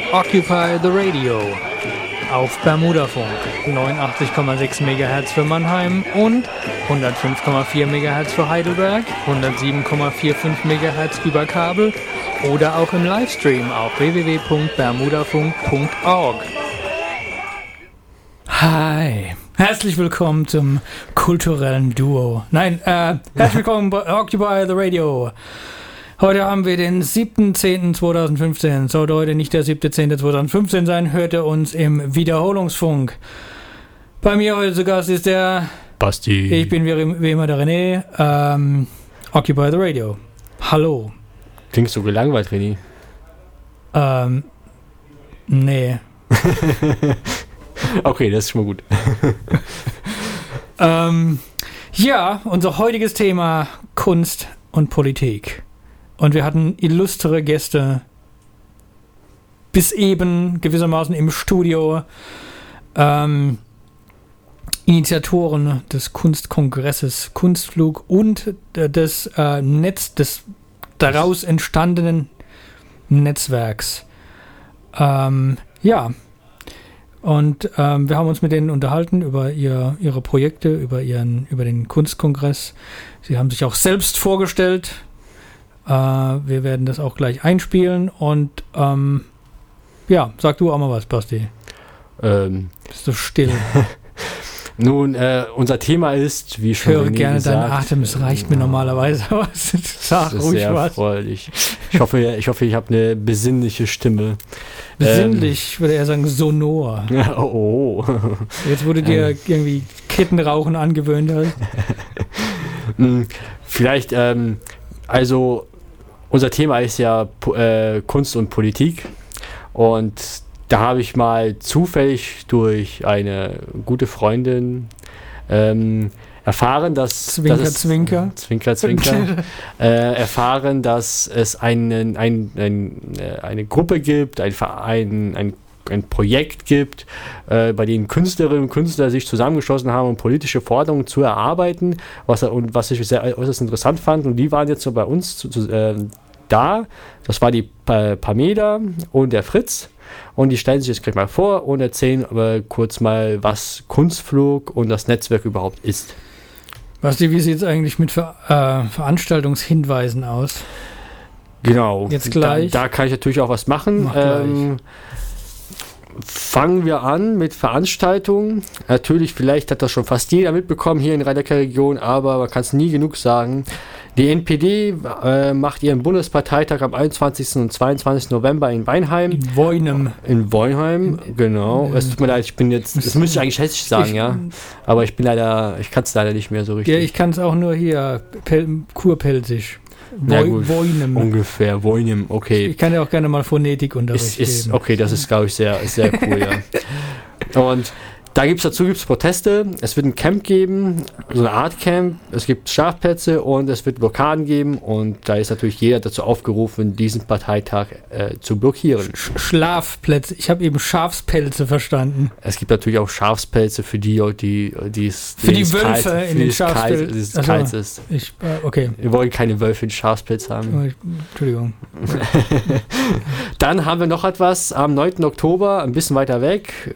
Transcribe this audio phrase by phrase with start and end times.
[0.00, 1.40] hört Occupy the Radio
[2.32, 3.26] auf Bermudafunk
[3.66, 6.48] 89,6 MHz für Mannheim und
[6.88, 11.92] 105,4 MHz für Heidelberg, 107,45 MHz über Kabel
[12.50, 16.36] oder auch im Livestream auf www.bermudafunk.org.
[18.48, 20.80] Hi, herzlich willkommen zum
[21.14, 22.44] kulturellen Duo.
[22.50, 25.32] Nein, äh, herzlich willkommen bei Occupy the Radio.
[26.20, 28.90] Heute haben wir den 7.10.2015.
[28.90, 33.16] Sollte heute nicht der 7.10.2015 sein, hört ihr uns im Wiederholungsfunk.
[34.20, 36.52] Bei mir heute zu Gast ist der Basti.
[36.52, 38.04] Ich bin wie, immer der René.
[38.18, 38.86] Ähm,
[39.32, 40.18] Occupy the Radio.
[40.60, 41.10] Hallo.
[41.72, 42.76] Klingst du gelangweilt, René?
[43.94, 44.44] Ähm,
[45.46, 46.00] nee.
[48.04, 48.82] okay, das ist schon mal gut.
[50.78, 51.38] ähm,
[51.94, 55.62] ja, unser heutiges Thema Kunst und Politik.
[56.20, 58.02] Und wir hatten illustre Gäste
[59.72, 62.02] bis eben gewissermaßen im Studio.
[62.94, 63.56] Ähm,
[64.84, 70.42] Initiatoren des Kunstkongresses Kunstflug und des äh, Netz des
[70.98, 72.28] daraus entstandenen
[73.08, 74.04] Netzwerks.
[74.98, 76.10] Ähm, ja,
[77.22, 81.64] und ähm, wir haben uns mit denen unterhalten über ihr, ihre Projekte, über, ihren, über
[81.64, 82.74] den Kunstkongress.
[83.22, 84.96] Sie haben sich auch selbst vorgestellt,
[85.86, 89.24] äh, wir werden das auch gleich einspielen und ähm,
[90.08, 91.48] ja, sag du auch mal was, Basti.
[92.22, 93.52] Ähm, Bist du still?
[94.82, 98.48] Nun, äh, unser Thema ist, wie schon Ich höre gerne gesagt, deinen Atem, es reicht
[98.48, 100.94] mir normalerweise, aber sag ruhig sehr was.
[100.94, 101.50] Freudig.
[101.92, 104.36] Ich hoffe, ich, hoffe, ich habe eine besinnliche Stimme.
[104.98, 107.04] Besinnlich, ähm, würde er sagen, sonor.
[107.36, 108.04] oh.
[108.68, 109.38] Jetzt wurde dir ähm.
[109.46, 111.30] irgendwie Kettenrauchen angewöhnt.
[112.96, 113.26] Hm,
[113.62, 114.58] vielleicht, ähm,
[115.06, 115.66] also
[116.30, 119.06] unser Thema ist ja äh, Kunst und Politik.
[119.72, 124.88] Und da habe ich mal zufällig durch eine gute Freundin
[125.48, 126.10] ähm,
[126.44, 127.26] erfahren, dass.
[127.26, 128.30] Zwinker, dass es, Zwinker.
[128.36, 129.36] Zwinker, Zwinker.
[129.80, 135.54] äh, erfahren, dass es einen, ein, ein, äh, eine Gruppe gibt, ein Verein, ein
[135.90, 137.06] ein Projekt gibt,
[137.48, 141.96] äh, bei dem Künstlerinnen und Künstler sich zusammengeschlossen haben, um politische Forderungen zu erarbeiten,
[142.26, 144.26] was, und was ich sehr äußerst interessant fand.
[144.26, 145.96] Und die waren jetzt so bei uns zu, zu, äh,
[146.52, 146.86] da.
[147.26, 148.80] Das war die pa Pamela
[149.12, 149.88] und der Fritz.
[150.34, 154.74] Und die stellen sich jetzt gleich mal vor und erzählen aber kurz mal, was Kunstflug
[154.74, 156.14] und das Netzwerk überhaupt ist.
[157.00, 160.62] Basti, wie sieht es eigentlich mit Ver äh, Veranstaltungshinweisen aus?
[161.62, 162.08] Genau.
[162.10, 162.70] Jetzt gleich.
[162.70, 164.04] Da, da, kann ich natürlich auch was machen.
[164.04, 164.76] Mach ähm,
[166.24, 168.62] fangen wir an mit Veranstaltungen.
[168.88, 172.62] Natürlich, vielleicht hat das schon fast jeder mitbekommen hier in rhein Region, aber man kann
[172.62, 173.64] es nie genug sagen.
[174.18, 177.56] Die NPD äh, macht ihren Bundesparteitag am 21.
[177.56, 178.30] und 22.
[178.30, 179.30] November in Weinheim.
[179.30, 180.12] In Woinem.
[180.26, 181.90] In Weinheim, genau.
[181.92, 184.16] Äh, es tut mir leid, ich bin jetzt, das müsste ich eigentlich hessisch sagen, ich,
[184.16, 184.38] ja.
[184.84, 186.94] Aber ich bin leider, ich kann es leider nicht mehr so richtig.
[186.94, 189.79] Ja, ich kann es auch nur hier, Pel Kurpelsisch.
[190.28, 191.16] Ja, gut, Woinem.
[191.16, 192.66] Ungefähr, Woinem, okay.
[192.66, 194.72] Ich kann ja auch gerne mal Phonetik unterrichten.
[194.72, 197.60] Okay, das ist, glaube ich, sehr, sehr cool, ja.
[197.60, 197.92] Und
[198.34, 199.66] da gibt es dazu gibt's Proteste.
[199.80, 202.20] Es wird ein Camp geben, so eine Art Camp.
[202.30, 204.78] Es gibt Schlafplätze und es wird Blockaden geben.
[204.78, 209.10] Und da ist natürlich jeder dazu aufgerufen, diesen Parteitag äh, zu blockieren.
[209.14, 210.34] Sch Schlafplätze.
[210.34, 212.30] Ich habe eben Schafspelze verstanden.
[212.40, 216.38] Es gibt natürlich auch Schafspelze für die, die, die es für die Wölfe kalt, in
[216.38, 217.38] den Schafspelzen.
[217.38, 218.00] Also, kalt ist.
[218.10, 218.90] Ich, äh, okay.
[218.96, 220.94] Wir wollen keine Wölfe in Schafspelz haben.
[221.30, 221.72] Entschuldigung.
[223.58, 225.24] Dann haben wir noch etwas am 9.
[225.24, 226.94] Oktober, ein bisschen weiter weg,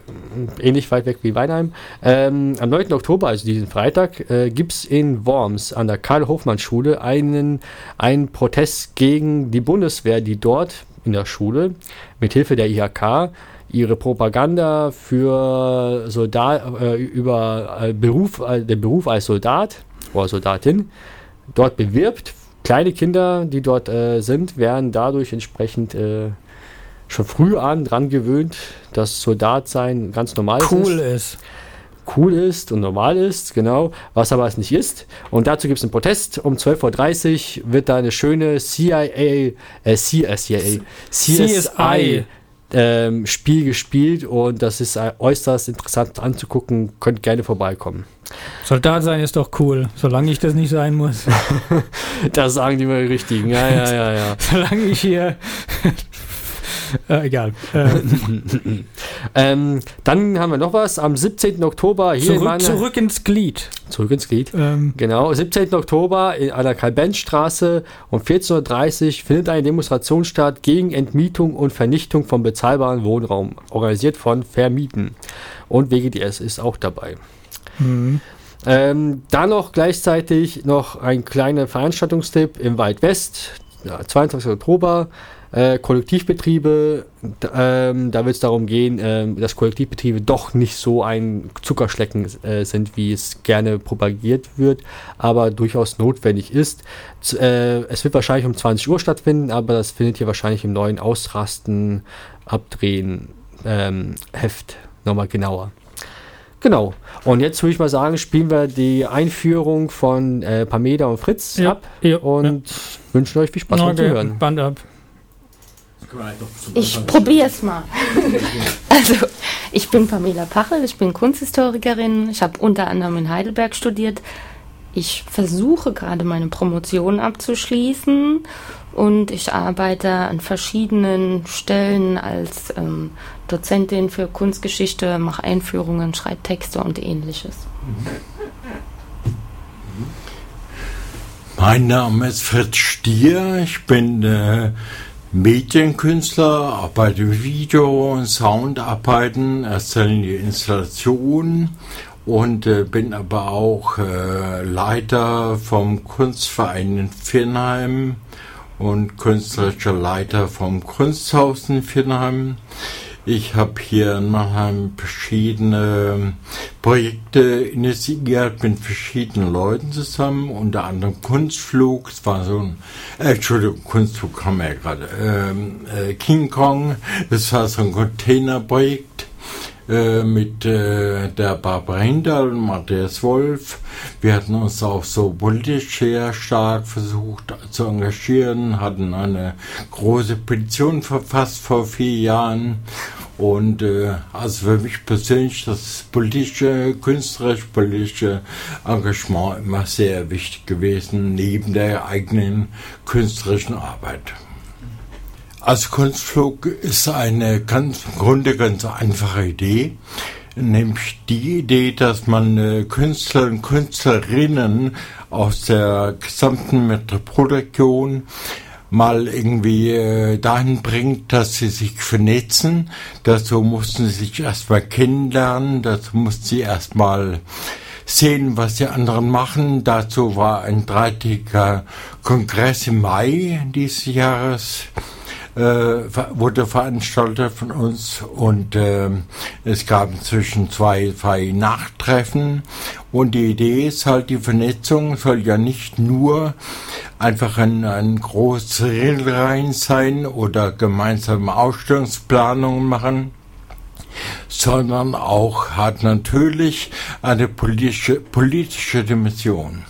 [0.59, 1.73] ähnlich weit weg wie Weinheim.
[2.01, 2.93] Ähm, am 9.
[2.93, 7.59] Oktober, also diesen Freitag, äh, gibt es in Worms an der Karl-Hofmann-Schule einen,
[7.97, 11.75] einen Protest gegen die Bundeswehr, die dort in der Schule
[12.19, 13.31] mit Hilfe der IHK
[13.69, 20.89] ihre Propaganda für Soldat, äh, über äh, Beruf, äh, den Beruf als Soldat oder Soldatin
[21.53, 22.33] dort bewirbt.
[22.63, 26.29] Kleine Kinder, die dort äh, sind, werden dadurch entsprechend äh,
[27.07, 28.55] schon früh an dran gewöhnt,
[28.93, 31.33] dass Soldat sein ganz normal cool ist.
[31.33, 31.37] ist.
[32.15, 35.07] Cool ist und normal ist, genau, was aber es nicht ist.
[35.31, 36.37] Und dazu gibt es einen Protest.
[36.37, 39.53] Um 12.30 Uhr wird da eine schöne CIA, äh,
[39.95, 42.25] CIA, CIA, CSI
[42.73, 46.93] ähm, Spiel gespielt und das ist äußerst interessant anzugucken.
[46.99, 48.05] Könnt gerne vorbeikommen.
[48.63, 51.25] Soldat sein ist doch cool, solange ich das nicht sein muss.
[52.33, 53.49] das sagen die mal richtigen.
[53.49, 54.35] Ja, ja, ja, ja.
[54.51, 55.37] solange ich hier
[57.09, 57.53] äh, egal.
[57.73, 57.89] Äh.
[59.33, 60.99] Ähm, dann haben wir noch was.
[60.99, 61.63] Am 17.
[61.63, 63.69] Oktober hier zurück, in meiner, zurück ins Glied.
[63.89, 64.51] Zurück ins Glied.
[64.55, 65.73] Ähm, Genau, 17.
[65.73, 71.73] Oktober in, an der Karl-Benz-Straße um 14.30 Uhr findet eine Demonstration statt gegen Entmietung und
[71.73, 75.15] Vernichtung von bezahlbarem Wohnraum, organisiert von Vermieten.
[75.67, 77.15] Und WGDS ist auch dabei.
[77.79, 78.21] mhm.
[78.67, 83.51] Ähm, dann noch gleichzeitig noch ein kleiner Veranstaltungstipp im Wald West,
[83.83, 84.49] ja, 22.
[84.51, 85.07] Oktober.
[85.55, 87.05] Äh, Kollektivbetriebe,
[87.53, 92.65] ähm, da wird es darum gehen, ähm, dass Kollektivbetriebe doch nicht so ein Zuckerschlecken äh,
[92.65, 94.81] sind, wie es gerne propagiert wird,
[95.17, 96.83] aber durchaus notwendig ist.
[97.21, 100.73] Z äh, es wird wahrscheinlich um 20 Uhr stattfinden, aber das findet ihr wahrscheinlich im
[100.73, 102.03] neuen Ausrasten,
[102.43, 103.29] Abdrehen,
[103.63, 104.75] ähm, Heft
[105.05, 105.71] nochmal genauer.
[106.59, 106.93] Genau.
[107.23, 111.55] Und jetzt würde ich mal sagen, spielen wir die Einführung von äh, Pamela und Fritz
[111.55, 112.73] Ja, ab ja, und
[113.13, 114.37] wünschen euch viel Spaß beim okay, Zuhören.
[114.37, 114.81] Band ab.
[116.73, 117.83] Ich probiere es mal.
[118.87, 119.27] Also,
[119.73, 122.29] ich bin Pamela Pachel, ich bin Kunsthistorikerin.
[122.29, 124.21] Ich habe unter anderem in Heidelberg studiert.
[124.93, 128.43] Ich versuche gerade meine Promotion abzuschließen
[128.93, 133.11] und ich arbeite an verschiedenen Stellen als ähm,
[133.49, 137.55] Dozentin für Kunstgeschichte, mache Einführungen, schreibe Texte und ähnliches.
[141.57, 144.71] Mein Name ist Fritz Stier, ich bin äh,
[145.35, 151.71] Medienkünstler, arbeite Video- und Soundarbeiten, erstelle die Installation
[152.25, 158.15] und äh, bin aber auch äh, Leiter vom Kunstverein in Viernheim
[158.79, 162.55] und künstlerischer Leiter vom Kunsthaus in Viernheim.
[163.27, 166.33] Ich habe hier in Mannheim verschiedene
[166.83, 172.77] Projekte initiiert mit verschiedenen Leuten zusammen, unter anderem Kunstflug, es war so ein,
[173.17, 176.97] äh, Entschuldigung, Kunstflug wir ja gerade, ähm, äh, King Kong,
[177.31, 179.25] das war so ein Containerprojekt
[179.87, 183.77] äh, mit äh, der Barbara Hindal und Matthias Wolf.
[184.19, 189.53] Wir hatten uns auch so politisch sehr stark versucht zu engagieren, hatten eine
[189.91, 192.79] große Petition verfasst vor vier Jahren.
[193.37, 198.41] Und äh, also für mich persönlich das politische, künstlerisch-politische
[198.85, 202.69] Engagement immer sehr wichtig gewesen, neben der eigenen
[203.05, 204.33] künstlerischen Arbeit.
[205.59, 209.97] Also Kunstflug ist eine ganz, im Grunde ganz einfache Idee,
[210.55, 214.95] nämlich die Idee, dass man äh, Künstler und Künstlerinnen
[215.29, 218.27] aus der gesamten Metropolregion
[218.89, 222.89] mal irgendwie äh, dahin bringt, dass sie sich vernetzen.
[223.23, 227.39] Dazu mussten sie sich erstmal kennenlernen, dazu mussten sie erstmal
[228.05, 229.83] sehen, was die anderen machen.
[229.83, 231.85] Dazu war ein dreitägiger
[232.23, 234.85] Kongress im Mai dieses Jahres
[235.55, 239.09] äh, wurde veranstaltet von uns und äh,
[239.63, 242.63] es gab inzwischen zwei, zwei Nachtreffen
[243.11, 246.53] und die Idee ist halt, die Vernetzung soll ja nicht nur
[247.19, 253.31] einfach ein, ein großes Regelrein sein oder gemeinsame Ausstellungsplanungen machen,
[254.49, 256.91] sondern auch hat natürlich
[257.21, 259.83] eine politische, politische Dimension.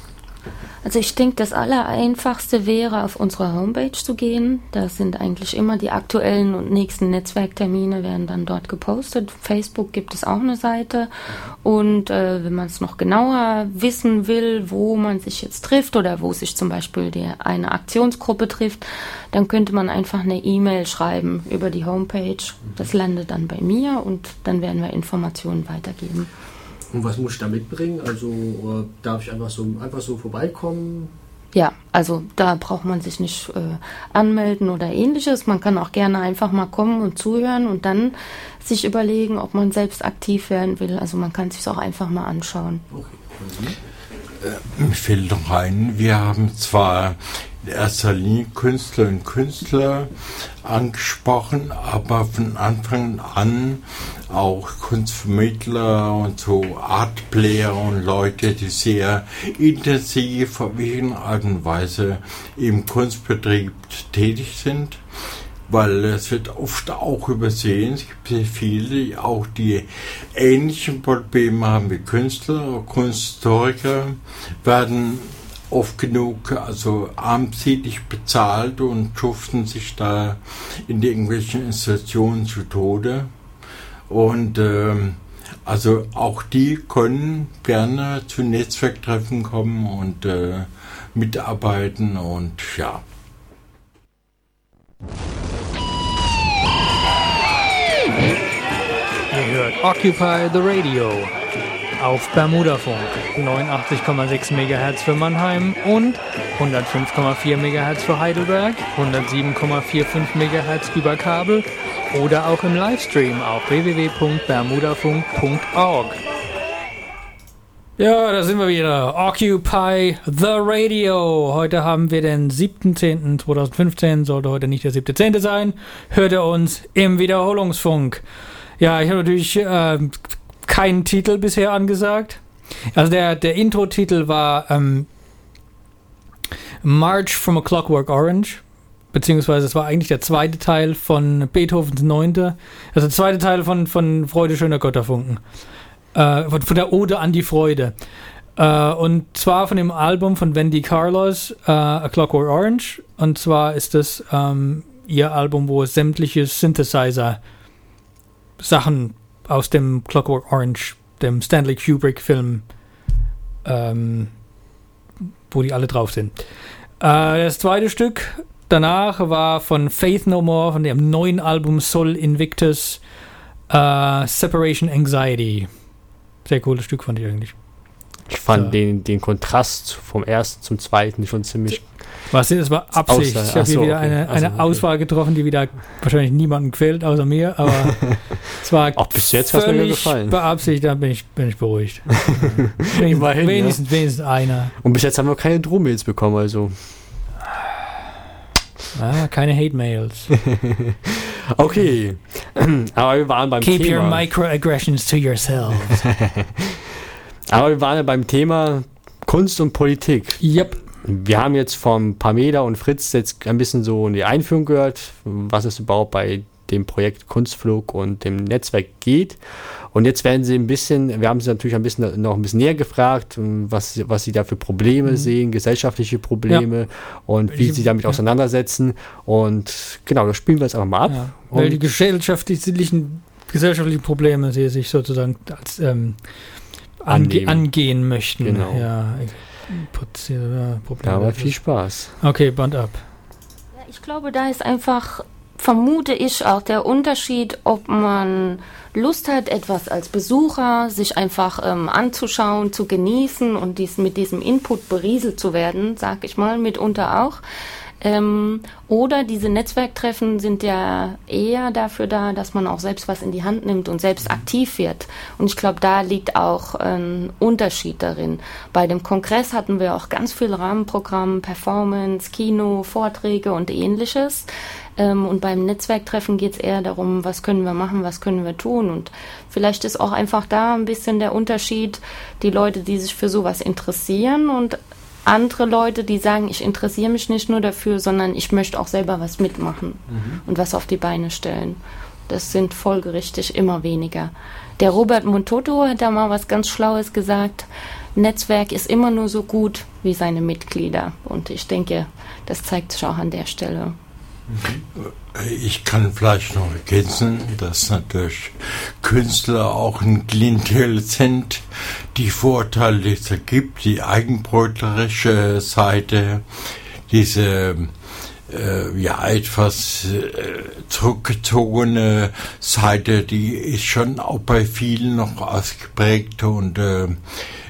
[0.85, 4.61] Also ich denke, das Allereinfachste wäre, auf unsere Homepage zu gehen.
[4.71, 9.31] Da sind eigentlich immer die aktuellen und nächsten Netzwerktermine werden dann dort gepostet.
[9.31, 11.07] Facebook gibt es auch eine Seite.
[11.63, 16.21] Und äh, wenn man es noch genauer wissen will, wo man sich jetzt trifft oder
[16.21, 18.85] wo sich zum Beispiel die, eine Aktionsgruppe trifft,
[19.31, 22.37] dann könnte man einfach eine E-Mail schreiben über die Homepage.
[22.75, 26.27] Das landet dann bei mir und dann werden wir Informationen weitergeben.
[26.95, 27.99] Und was muss ich da mitbringen?
[28.05, 31.09] Also äh, darf ich einfach so, einfach so vorbeikommen?
[31.53, 33.77] Ja, also da braucht man sich nicht äh,
[34.13, 35.45] anmelden oder ähnliches.
[35.45, 38.13] Man kann auch gerne einfach mal kommen und zuhören und dann
[38.63, 40.97] sich überlegen, ob man selbst aktiv werden will.
[40.97, 42.79] Also man kann sich auch einfach mal anschauen.
[44.77, 47.15] Mir fällt noch ein, wir haben zwar
[47.67, 50.07] erster Linie Künstler und Künstler
[50.63, 53.83] angesprochen, aber von Anfang an
[54.29, 59.27] auch Kunstvermittler und so Artplayer und Leute, die sehr
[59.59, 62.17] intensiv auf irgendeine Art und Weise
[62.57, 63.73] im Kunstbetrieb
[64.11, 64.97] tätig sind
[65.69, 67.93] weil es wird oft auch übersehen.
[67.93, 69.85] Es gibt sehr viele, die auch die
[70.35, 74.13] ähnlichen Probleme haben wie Künstler, Kunsthistoriker,
[74.63, 75.19] werden
[75.69, 80.37] oft genug also armselig bezahlt und schuften sich da
[80.87, 83.25] in irgendwelchen Institutionen zu Tode.
[84.09, 85.15] Und ähm,
[85.63, 90.65] also auch die können gerne zu Netzwerktreffen kommen und äh,
[91.13, 93.01] mitarbeiten und ja.
[99.31, 101.44] Ihr hört Occupy the Radio
[102.05, 102.95] auf Bermudafunk
[103.35, 106.19] 89,6 MHz für Mannheim und
[106.59, 111.63] 105,4 MHz für Heidelberg, 107,45 MHz über Kabel
[112.21, 116.15] oder auch im Livestream auf www.bermudafunk.org.
[117.97, 119.15] Ja, da sind wir wieder.
[119.15, 121.55] Occupy the Radio.
[121.55, 124.25] Heute haben wir den 7.10.2015.
[124.25, 125.39] Sollte heute nicht der 7.10.
[125.39, 125.73] sein.
[126.09, 128.21] Hört ihr uns im Wiederholungsfunk.
[128.77, 129.97] Ja, ich habe natürlich äh,
[130.67, 132.39] keinen Titel bisher angesagt.
[132.95, 135.05] Also der, der Intro-Titel war ähm,
[136.83, 138.61] March from a Clockwork Orange.
[139.11, 142.57] Beziehungsweise es war eigentlich der zweite Teil von Beethovens Neunte.
[142.93, 145.39] Also der zweite Teil von, von Freude schöner Götterfunken.
[146.13, 147.93] Äh, von, von der Ode an die Freude.
[148.57, 153.01] Äh, und zwar von dem Album von Wendy Carlos, äh, A Clockwork Orange.
[153.17, 159.13] Und zwar ist das ähm, ihr Album, wo sämtliche Synthesizer-Sachen
[159.47, 162.63] aus dem Clockwork Orange, dem Stanley Kubrick-Film,
[163.65, 164.27] ähm,
[165.51, 166.37] wo die alle drauf sind.
[166.99, 168.21] Äh, das zweite Stück
[168.69, 173.01] danach war von Faith No More, von dem neuen Album Sol Invictus,
[173.69, 175.67] äh, Separation Anxiety.
[176.47, 177.53] Sehr cooles Stück fand ich eigentlich.
[178.29, 178.71] Ich fand Ja.
[178.71, 181.81] den, den Kontrast vom ersten zum zweiten schon ziemlich.
[182.31, 183.31] Was das war Absicht.
[183.35, 184.05] Ich habe hier so, wieder okay.
[184.05, 184.63] eine, Also, eine okay.
[184.63, 185.67] Auswahl getroffen, die wieder
[186.01, 187.71] wahrscheinlich niemandem gefällt, außer mir, aber
[188.63, 190.29] es war Auch bis jetzt hat's mir gefallen.
[190.29, 192.01] beabsichtigt, da bin ich, bin ich beruhigt.
[192.05, 193.47] wenigstens, Immerhin, ja.
[193.47, 194.71] wenigstens, wenigstens einer.
[194.83, 196.71] Und bis jetzt haben wir keine Drohmails bekommen, also.
[198.99, 200.27] Ah, keine Hate-Mails.
[201.57, 202.15] Okay.
[202.95, 204.09] Aber wir waren beim Keep your Thema.
[204.09, 205.75] microaggressions to yourself.
[207.51, 208.81] Aber wir waren ja beim Thema
[209.27, 210.37] Kunst und Politik.
[210.41, 210.75] yep.
[211.07, 215.65] Wir haben jetzt von Pamela und Fritz jetzt ein bisschen so die Einführung gehört, was
[215.65, 219.37] es überhaupt bei dem Projekt Kunstflug und dem Netzwerk geht.
[219.93, 222.57] Und jetzt werden sie ein bisschen, wir haben sie natürlich ein bisschen noch ein bisschen
[222.57, 225.17] näher gefragt, was, was sie da für Probleme Mhm.
[225.17, 226.87] sehen, gesellschaftliche Probleme
[227.27, 228.09] und wie Welche- sie damit ja.
[228.09, 228.95] auseinandersetzen.
[229.25, 231.11] Und genau, das spielen wir jetzt einfach mal ab.
[231.13, 233.21] Ja, weil die gesellschaftlichen,
[233.51, 236.15] gesellschaftlichen Probleme sie sich sozusagen als ähm,
[236.99, 238.45] ange angehen möchten.
[238.45, 238.75] Genau.
[238.77, 239.13] Ja,
[240.85, 241.11] Probleme.
[241.11, 242.09] Ja, aber viel Spaß.
[242.23, 242.89] Okay, Band ab.
[243.77, 245.23] Ja, Ich glaube, da ist einfach,
[245.57, 248.59] vermute ich auch der Unterschied, ob man
[248.93, 254.41] Lust hat, etwas als Besucher sich einfach ähm, anzuschauen, zu genießen und dies, mit diesem
[254.41, 257.39] Input berieselt zu werden, sag ich mal, mitunter auch.
[258.05, 263.31] Ähm, oder diese Netzwerktreffen sind ja eher dafür da, dass man auch selbst was in
[263.31, 265.07] die Hand nimmt und selbst aktiv wird.
[265.39, 268.39] Und ich glaube, da liegt auch ein Unterschied darin.
[268.71, 274.45] Bei dem Kongress hatten wir auch ganz viel Rahmenprogramm, Performance, Kino, Vorträge und ähnliches.
[274.97, 278.55] Ähm, und beim Netzwerktreffen geht es eher darum, was können wir machen, was können wir
[278.55, 278.91] tun.
[278.91, 279.09] Und
[279.49, 281.99] vielleicht ist auch einfach da ein bisschen der Unterschied,
[282.43, 284.77] die Leute, die sich für sowas interessieren und
[285.25, 289.19] andere Leute, die sagen, ich interessiere mich nicht nur dafür, sondern ich möchte auch selber
[289.19, 289.99] was mitmachen
[290.45, 291.75] und was auf die Beine stellen.
[292.27, 294.29] Das sind folgerichtig immer weniger.
[294.79, 297.65] Der Robert Montoto hat da mal was ganz Schlaues gesagt.
[298.15, 301.11] Netzwerk ist immer nur so gut wie seine Mitglieder.
[301.23, 302.07] Und ich denke,
[302.45, 303.93] das zeigt sich auch an der Stelle.
[305.59, 308.51] Ich kann vielleicht noch ergänzen, dass natürlich
[309.01, 311.61] Künstler auch ein Klientel sind,
[312.17, 316.41] die Vorteile, die es gibt, die eigenbrötlerische Seite,
[317.11, 317.75] diese
[318.53, 326.77] äh, ja etwas äh, zurückgezogene Seite, die ist schon auch bei vielen noch ausgeprägt und
[326.77, 327.07] äh,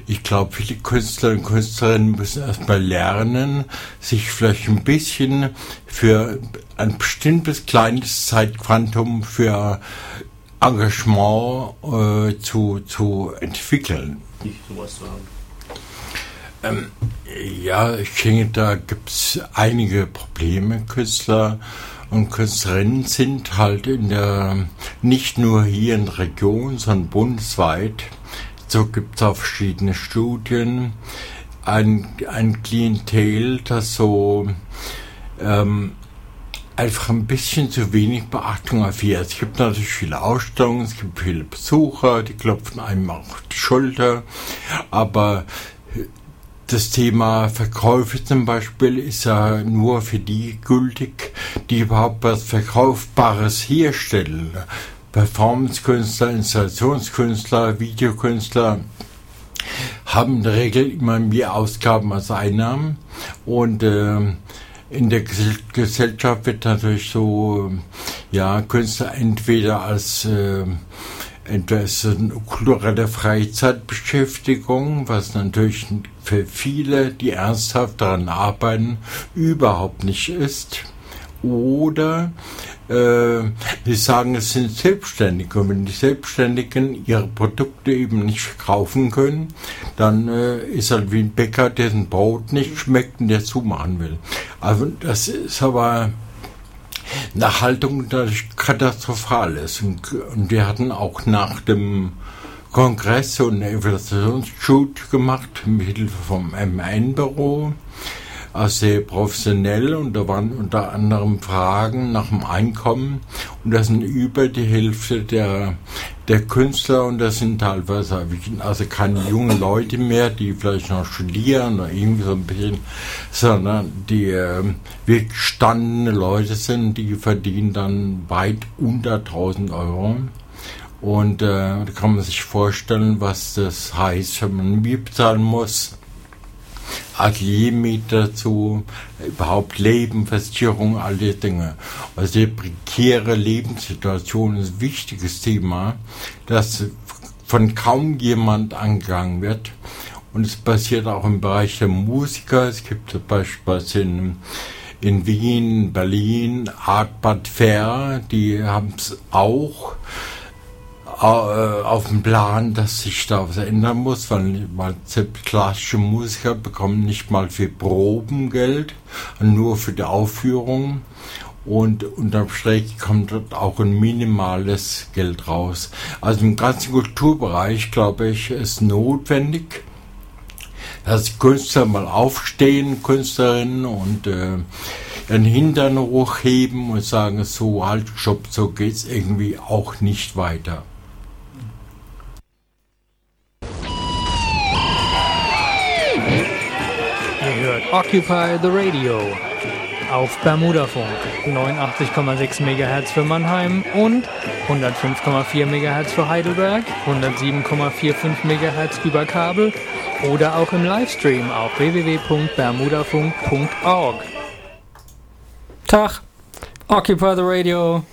[0.08, 3.66] ich glaube, viele Künstler und Künstlerinnen müssen erstmal lernen,
[4.00, 5.50] sich vielleicht ein bisschen
[5.86, 6.40] für
[6.78, 9.80] ein bestimmtes kleines Zeitquantum für
[10.60, 14.22] Engagement äh, zu, zu entwickeln.
[16.64, 16.92] Ähm,
[17.62, 20.82] ja, ich denke, da gibt es einige Probleme.
[20.88, 21.60] Künstler
[22.10, 24.68] und Künstlerinnen sind halt in der,
[25.02, 28.04] nicht nur hier in der Region, sondern bundesweit.
[28.76, 30.92] So gibt es auch verschiedene Studien.
[31.64, 34.50] Ein, ein Klientel, das so
[35.40, 35.94] ähm,
[36.76, 39.28] einfach ein bisschen zu wenig Beachtung erfährt.
[39.28, 44.24] Es gibt natürlich viele Ausstellungen, es gibt viele Besucher, die klopfen einem auf die Schulter,
[44.92, 45.46] aber
[46.68, 51.32] das Thema Verkäufe zum Beispiel ist ja nur für die gültig,
[51.70, 54.52] die überhaupt was Verkaufbares herstellen.
[55.16, 58.82] Performancekünstler, Installationskünstler, Videokünstler
[60.06, 62.98] haben in der Regel immer mehr Ausgaben als Einnahmen
[63.46, 64.36] und ähm,
[64.90, 67.72] in der Gesell- Gesellschaft wird natürlich so,
[68.30, 70.66] ja, Künstler entweder als äh,
[71.48, 75.86] Entweder ist eine kulturelle Freizeitbeschäftigung, was natürlich
[76.24, 78.98] für viele, die ernsthaft daran arbeiten,
[79.36, 80.80] überhaupt nicht ist.
[81.44, 82.32] Oder
[82.90, 83.50] äh,
[83.86, 85.60] sie sagen, es sind Selbstständige.
[85.60, 89.48] Und wenn die Selbstständigen ihre Produkte eben nicht kaufen können,
[89.96, 94.18] dann äh, ist halt wie ein Bäcker, dessen Brot nicht schmeckt und der zumachen will.
[94.62, 96.12] Also das ist aber
[97.34, 99.82] eine Haltung, die katastrophal ist.
[99.82, 100.02] Und,
[100.36, 102.14] wir hatten auch nach dem
[102.72, 107.74] Kongress und eine Evaluationsshoot gemacht mit Hilfe vom M1-Büro
[108.56, 113.20] also sehr professionell und da waren unter anderem Fragen nach dem Einkommen
[113.64, 115.76] und das sind über die Hälfte der,
[116.30, 118.26] der Künstler und das sind teilweise
[118.60, 122.78] also keine jungen Leute mehr, die vielleicht noch studieren oder irgendwie so ein bisschen,
[123.30, 124.64] sondern die äh,
[125.06, 130.16] wirklich gestandene Leute sind, die verdienen dann weit unter 1000 Euro.
[131.02, 135.98] Und äh, da kann man sich vorstellen, was das heißt, wenn man Miet bezahlen muss
[137.18, 138.84] Ateliermiete dazu,
[139.26, 141.76] überhaupt Leben, Versicherung, all die Dinge.
[142.16, 145.96] Also die prekäre Lebenssituation ist ein wichtiges Thema,
[146.46, 146.86] das
[147.46, 149.72] von kaum jemand angegangen wird.
[150.34, 152.68] Und es passiert auch im Bereich der Musiker.
[152.68, 154.36] Es gibt beispielsweise in,
[155.00, 159.96] in Wien, Berlin, Art Bad Fair, die haben es auch
[161.22, 164.96] auf dem Plan, dass sich da was ändern muss, weil, weil
[165.46, 168.94] klassische Musiker bekommen nicht mal für Proben Geld,
[169.40, 171.02] nur für die Aufführung.
[171.66, 175.90] Und unterm Strich kommt dort auch ein minimales Geld raus.
[176.22, 179.84] Also im ganzen Kulturbereich, glaube ich, ist notwendig,
[181.06, 184.58] dass Künstler mal aufstehen, Künstlerinnen und äh,
[185.28, 190.84] ihren Hintern hochheben und sagen, so halt, Job, so geht's irgendwie auch nicht weiter.
[197.92, 199.20] Occupy the Radio
[200.12, 201.06] auf Bermudafunk
[201.46, 204.28] 89,6 MHz für Mannheim und
[204.68, 209.72] 105,4 MHz für Heidelberg, 107,45 MHz über Kabel
[210.32, 214.16] oder auch im Livestream auf www.bermudafunk.org.
[215.88, 216.22] Tag,
[216.88, 218.04] Occupy the Radio,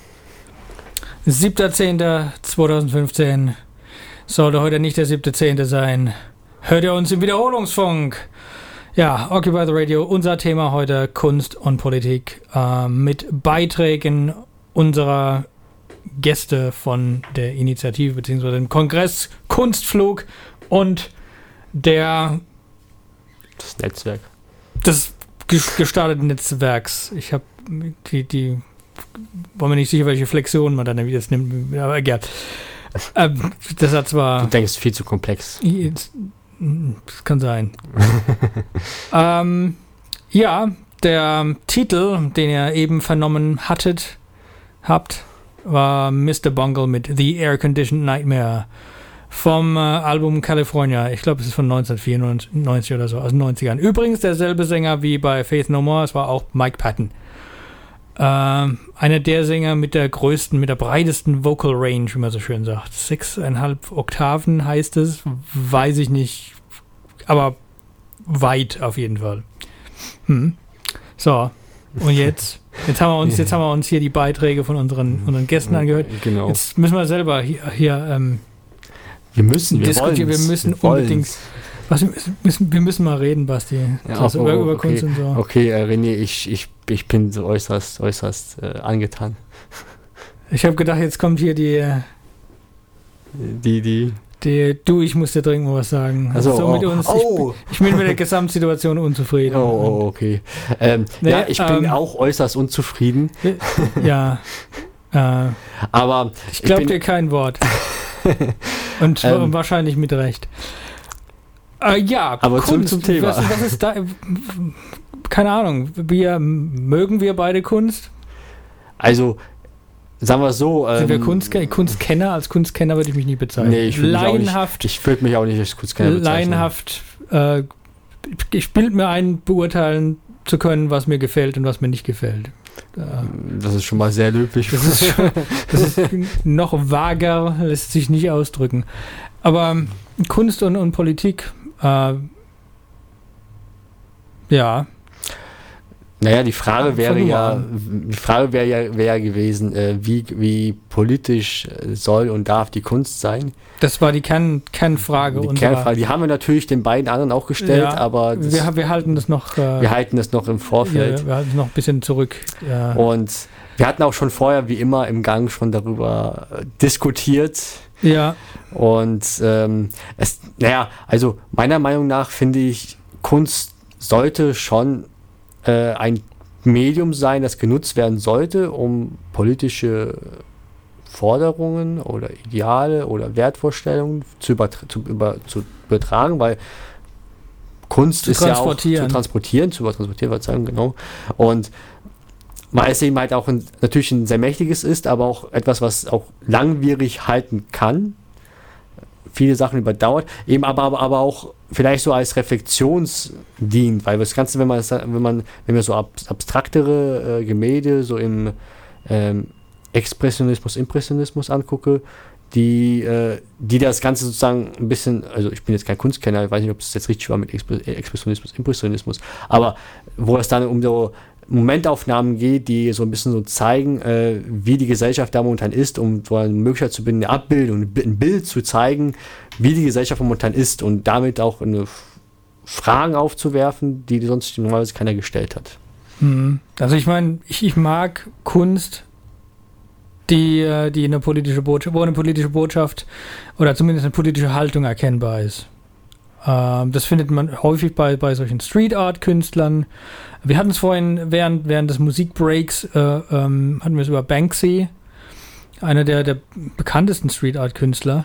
[1.26, 3.54] 7.10.2015.
[4.26, 5.64] Sollte heute nicht der 7.10.
[5.64, 6.14] sein.
[6.60, 8.28] Hört ihr uns im Wiederholungsfunk?
[8.94, 14.34] Ja, Occupy the Radio, unser Thema heute Kunst und Politik äh, mit Beiträgen
[14.74, 15.46] unserer
[16.20, 18.50] Gäste von der Initiative bzw.
[18.50, 20.26] dem Kongress Kunstflug
[20.68, 21.08] und
[21.72, 22.40] der
[23.56, 24.20] das Netzwerk
[24.84, 25.14] des
[25.48, 27.12] gestarteten Netzwerks.
[27.12, 27.44] Ich habe
[28.10, 28.60] die, die
[29.54, 32.20] war mir nicht sicher, welche Flexionen man dann wieder nimmt, aber egal.
[33.14, 34.42] Ähm, das hat zwar.
[34.42, 35.60] Du denkst viel zu komplex.
[35.62, 36.12] Jetzt,
[37.06, 37.72] das kann sein.
[39.12, 39.76] ähm,
[40.30, 40.68] ja,
[41.02, 44.18] der Titel, den ihr eben vernommen hattet,
[44.82, 45.24] habt,
[45.64, 46.50] war Mr.
[46.50, 48.66] Bungle mit The Air Conditioned Nightmare
[49.28, 51.10] vom äh, Album California.
[51.10, 53.78] Ich glaube, es ist von 1994 oder so, aus den 90ern.
[53.78, 57.10] Übrigens derselbe Sänger wie bei Faith No More, es war auch Mike Patton.
[58.18, 62.40] Ähm, einer der Sänger mit der größten, mit der breitesten Vocal Range, wie man so
[62.40, 62.92] schön sagt.
[62.92, 65.22] Sechseinhalb Oktaven heißt es,
[65.54, 66.52] weiß ich nicht,
[67.26, 67.56] aber
[68.26, 69.42] weit auf jeden Fall.
[70.26, 70.54] Hm.
[71.16, 71.50] So,
[72.00, 75.22] und jetzt, jetzt haben wir uns, jetzt haben wir uns hier die Beiträge von unseren,
[75.26, 76.06] unseren Gästen angehört.
[76.22, 76.48] Genau.
[76.48, 78.40] Jetzt müssen wir selber hier, hier ähm,
[79.34, 80.28] wir müssen, wir diskutieren.
[80.28, 81.28] Wir müssen wir unbedingt.
[81.92, 82.10] Was, wir,
[82.42, 83.76] müssen, wir müssen mal reden, Basti.
[84.08, 84.88] Ja, oh, über, über okay.
[84.88, 85.36] Kunst und so.
[85.38, 89.36] Okay, äh, René, ich, ich, ich bin so äußerst, äußerst äh, angetan.
[90.50, 91.76] Ich habe gedacht, jetzt kommt hier die.
[91.76, 92.00] Äh,
[93.34, 94.12] die, die.
[94.42, 96.32] Die, du, ich muss dir dringend mal was sagen.
[96.34, 96.72] Also, so, oh.
[96.72, 97.06] mit uns.
[97.06, 97.54] Oh.
[97.66, 99.56] Ich, ich, bin mit der Gesamtsituation unzufrieden.
[99.56, 100.40] Oh, oh okay.
[100.80, 103.30] Ähm, nee, ja, ich bin ähm, auch äußerst unzufrieden.
[104.02, 104.38] Ja.
[105.14, 105.48] Äh,
[105.90, 107.58] Aber ich glaube dir kein Wort.
[109.00, 110.48] Und ähm, wahrscheinlich mit Recht.
[111.82, 113.28] Äh, ja, aber Kunst, zum, Thema.
[113.28, 113.94] Was, was ist da?
[115.28, 115.90] Keine Ahnung.
[115.94, 118.10] Wir, mögen wir beide Kunst?
[118.98, 119.38] Also,
[120.20, 120.86] sagen wir so.
[120.96, 122.32] Sind wir ähm, Kunst, Kunstkenner?
[122.32, 123.70] Als Kunstkenner würde ich mich nie bezeichnen.
[123.70, 124.84] Nee, ich Laienhaft.
[124.84, 126.50] Nicht, ich würde mich auch nicht als Kunstkenner bezeichnen.
[126.50, 127.02] Laienhaft.
[127.30, 127.64] Äh,
[128.52, 132.50] ich bilde mir ein, beurteilen zu können, was mir gefällt und was mir nicht gefällt.
[133.58, 134.70] Das ist schon mal sehr löblich.
[134.70, 135.30] Das ist, schon,
[135.70, 136.10] das ist
[136.44, 138.84] noch vager, lässt sich nicht ausdrücken.
[139.42, 139.76] Aber
[140.28, 142.14] Kunst und, und Politik, äh,
[144.48, 144.86] ja.
[146.20, 150.72] Naja, die Frage wäre ja, die Frage wäre ja, wäre ja gewesen, äh, wie, wie
[150.88, 153.52] politisch soll und darf die Kunst sein?
[153.80, 155.40] Das war die Kern, Kernfrage.
[155.40, 158.88] Die Kernfrage, die haben wir natürlich den beiden anderen auch gestellt, ja, aber wir, wir,
[158.88, 159.58] halten das noch.
[159.58, 161.20] Äh, wir halten das noch im Vorfeld.
[161.20, 162.36] Ja, wir halten es noch ein bisschen zurück.
[162.68, 162.92] Ja.
[162.92, 167.60] Und wir hatten auch schon vorher, wie immer, im Gang schon darüber äh, diskutiert.
[168.02, 168.36] Ja.
[168.72, 175.04] Und ähm, es, naja, also meiner Meinung nach finde ich, Kunst sollte schon
[175.64, 176.20] äh, ein
[176.64, 180.18] Medium sein, das genutzt werden sollte, um politische
[181.04, 184.56] Forderungen oder Ideale oder Wertvorstellungen zu,
[184.88, 186.56] zu, über, zu übertragen, weil
[187.88, 190.94] Kunst ist ja auch zu transportieren, zu übertransportieren, sagen, genau.
[191.36, 191.70] Und
[192.70, 196.06] weil es eben halt auch ein, natürlich ein sehr mächtiges ist, aber auch etwas, was
[196.06, 198.16] auch langwierig halten kann.
[199.32, 204.34] Viele Sachen überdauert, eben aber, aber, aber auch vielleicht so als Reflexions dient, weil das
[204.34, 208.52] Ganze, wenn man, wenn man, wenn wir so ab, abstraktere äh, Gemälde so im
[209.08, 209.48] ähm,
[209.92, 212.02] Expressionismus, Impressionismus angucke,
[212.54, 216.50] die, äh, die das Ganze sozusagen ein bisschen, also ich bin jetzt kein Kunstkenner, ich
[216.50, 219.76] weiß nicht, ob das jetzt richtig war mit Expressionismus, Impressionismus, aber
[220.16, 221.12] wo es dann um so
[221.52, 225.98] Momentaufnahmen geht, die so ein bisschen so zeigen, äh, wie die Gesellschaft da momentan ist,
[225.98, 229.14] um so eine Möglichkeit zu binden, eine Abbildung, ein Bild zu zeigen,
[229.58, 231.60] wie die Gesellschaft momentan ist und damit auch
[232.64, 235.78] Fragen aufzuwerfen, die sonst normalerweise keiner gestellt hat.
[236.20, 236.60] Mhm.
[236.78, 239.04] Also ich meine, ich, ich mag Kunst,
[240.30, 243.06] die, äh, die eine politische Botschaft, wo eine politische Botschaft
[243.58, 245.66] oder zumindest eine politische Haltung erkennbar ist.
[246.46, 249.86] Ähm, das findet man häufig bei, bei solchen Street Art Künstlern.
[250.42, 254.88] Wir hatten es vorhin während, während des Musikbreaks, äh, ähm, hatten wir es über Banksy,
[255.80, 256.38] einer der, der
[256.76, 258.24] bekanntesten Street Art Künstler.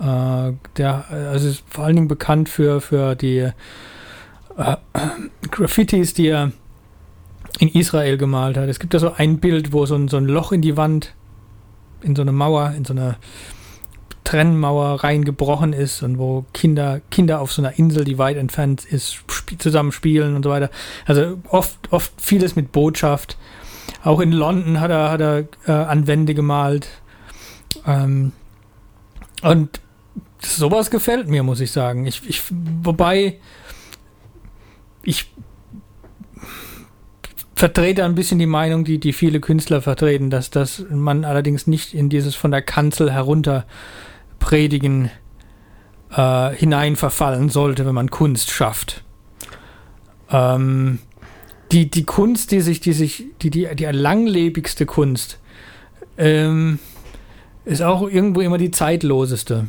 [0.00, 4.76] Äh, der also ist vor allen Dingen bekannt für, für die äh,
[5.50, 6.52] Graffitis, die er
[7.58, 8.68] in Israel gemalt hat.
[8.68, 11.14] Es gibt da so ein Bild, wo so ein, so ein Loch in die Wand,
[12.02, 13.16] in so eine Mauer, in so eine
[14.24, 19.22] Trennmauer reingebrochen ist und wo Kinder, Kinder auf so einer Insel, die weit entfernt ist,
[19.28, 20.70] sp zusammen spielen und so weiter.
[21.06, 23.36] Also oft, oft vieles mit Botschaft.
[24.02, 26.88] Auch in London hat er, hat er äh, an Wände gemalt.
[27.86, 28.32] Ähm,
[29.42, 29.80] und
[30.40, 32.06] sowas gefällt mir, muss ich sagen.
[32.06, 32.42] Ich, ich,
[32.82, 33.38] wobei
[35.02, 35.30] ich
[37.54, 41.94] vertrete ein bisschen die Meinung, die, die viele Künstler vertreten, dass, dass man allerdings nicht
[41.94, 43.64] in dieses von der Kanzel herunter
[44.44, 45.10] predigen
[46.14, 49.02] äh, hinein verfallen sollte, wenn man Kunst schafft.
[50.30, 50.98] Ähm,
[51.72, 55.38] die, die Kunst, die sich, die sich, die, die, die langlebigste Kunst,
[56.18, 56.78] ähm,
[57.64, 59.66] ist auch irgendwo immer die zeitloseste.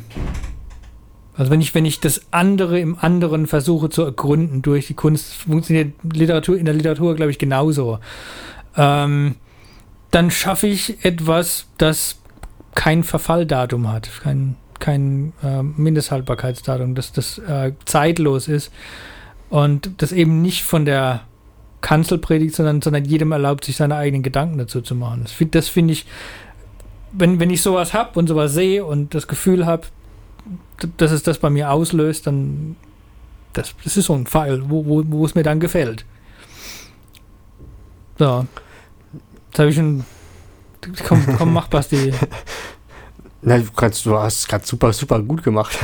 [1.38, 5.32] Also wenn ich, wenn ich das andere im anderen versuche zu ergründen durch die Kunst,
[5.32, 7.98] funktioniert Literatur in der Literatur, glaube ich, genauso.
[8.76, 9.36] Ähm,
[10.10, 12.18] dann schaffe ich etwas, das
[12.74, 18.70] kein Verfalldatum hat, kein, kein äh, Mindesthaltbarkeitsdatum, dass das äh, zeitlos ist
[19.50, 21.22] und das eben nicht von der
[21.80, 25.24] Kanzel predigt, sondern, sondern jedem erlaubt, sich seine eigenen Gedanken dazu zu machen.
[25.24, 26.06] Das, das finde ich,
[27.12, 29.86] wenn, wenn ich sowas habe und sowas sehe und das Gefühl habe,
[30.96, 32.76] dass es das bei mir auslöst, dann
[33.52, 36.04] das, das ist so ein Pfeil, wo, wo, wo es mir dann gefällt.
[38.18, 38.46] So.
[39.48, 40.04] Jetzt habe ich schon.
[41.06, 42.12] Komm, komm, mach Basti.
[43.42, 45.78] Na, du, kannst, du hast gerade super, super gut gemacht.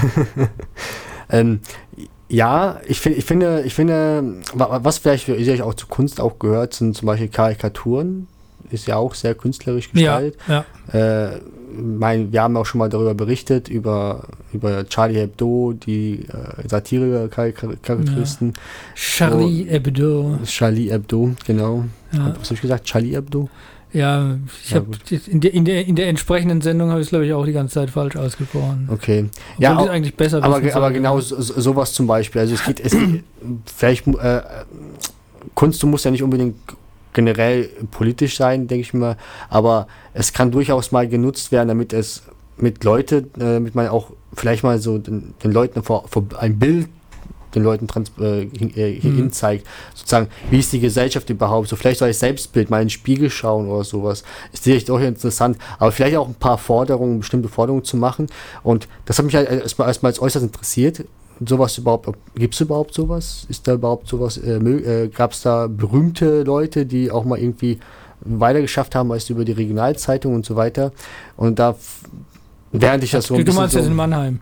[1.30, 1.60] ähm,
[2.28, 6.38] ja, ich, find, ich, finde, ich finde, was vielleicht für ich auch zu Kunst auch
[6.38, 8.26] gehört, sind zum Beispiel Karikaturen.
[8.70, 10.40] Ist ja auch sehr künstlerisch gestaltet.
[10.48, 11.26] Ja, ja.
[11.28, 11.40] Äh,
[11.74, 18.48] mein, wir haben auch schon mal darüber berichtet, über, über Charlie Hebdo, die äh, Satire-Karikaturisten.
[18.48, 18.62] Ja.
[18.94, 20.38] Charlie Hebdo.
[20.44, 21.84] Charlie Hebdo, genau.
[22.12, 22.34] Ja.
[22.38, 22.84] Was habe ich gesagt?
[22.84, 23.48] Charlie Hebdo?
[23.92, 24.88] Ja, ich ja, habe
[25.26, 27.52] in der, in, der, in der entsprechenden Sendung habe ich es, glaube ich, auch die
[27.52, 28.88] ganze Zeit falsch ausgesprochen.
[28.90, 29.26] Okay.
[29.28, 32.40] Obwohl ja, auch, eigentlich besser aber, aber genau so, sowas zum Beispiel.
[32.40, 32.96] Also es geht, es
[33.66, 34.40] vielleicht äh,
[35.54, 36.56] Kunst, du musst ja nicht unbedingt
[37.12, 39.16] generell politisch sein, denke ich mal.
[39.50, 42.22] Aber es kann durchaus mal genutzt werden, damit es
[42.56, 46.58] mit Leute, äh, damit man auch vielleicht mal so den, den Leuten vor, vor ein
[46.58, 46.88] Bild
[47.54, 49.32] den Leuten trans, äh, hin, äh, mhm.
[49.32, 52.90] zeigt, sozusagen, wie ist die Gesellschaft überhaupt, so vielleicht soll ich Selbstbild mal in den
[52.90, 57.48] Spiegel schauen oder sowas, ist sicherlich auch interessant, aber vielleicht auch ein paar Forderungen, bestimmte
[57.48, 58.26] Forderungen zu machen
[58.62, 61.04] und das hat mich halt erstmal, erstmal als äußerst interessiert,
[61.48, 63.46] sowas überhaupt, gibt es überhaupt sowas?
[63.48, 67.78] Ist da überhaupt sowas, äh, äh, gab es da berühmte Leute, die auch mal irgendwie
[68.20, 70.92] weiter geschafft haben als über die Regionalzeitung und so weiter?
[71.36, 71.76] Und da
[72.74, 74.40] Während ich das so ein du bisschen meinst so, jetzt in Mannheim.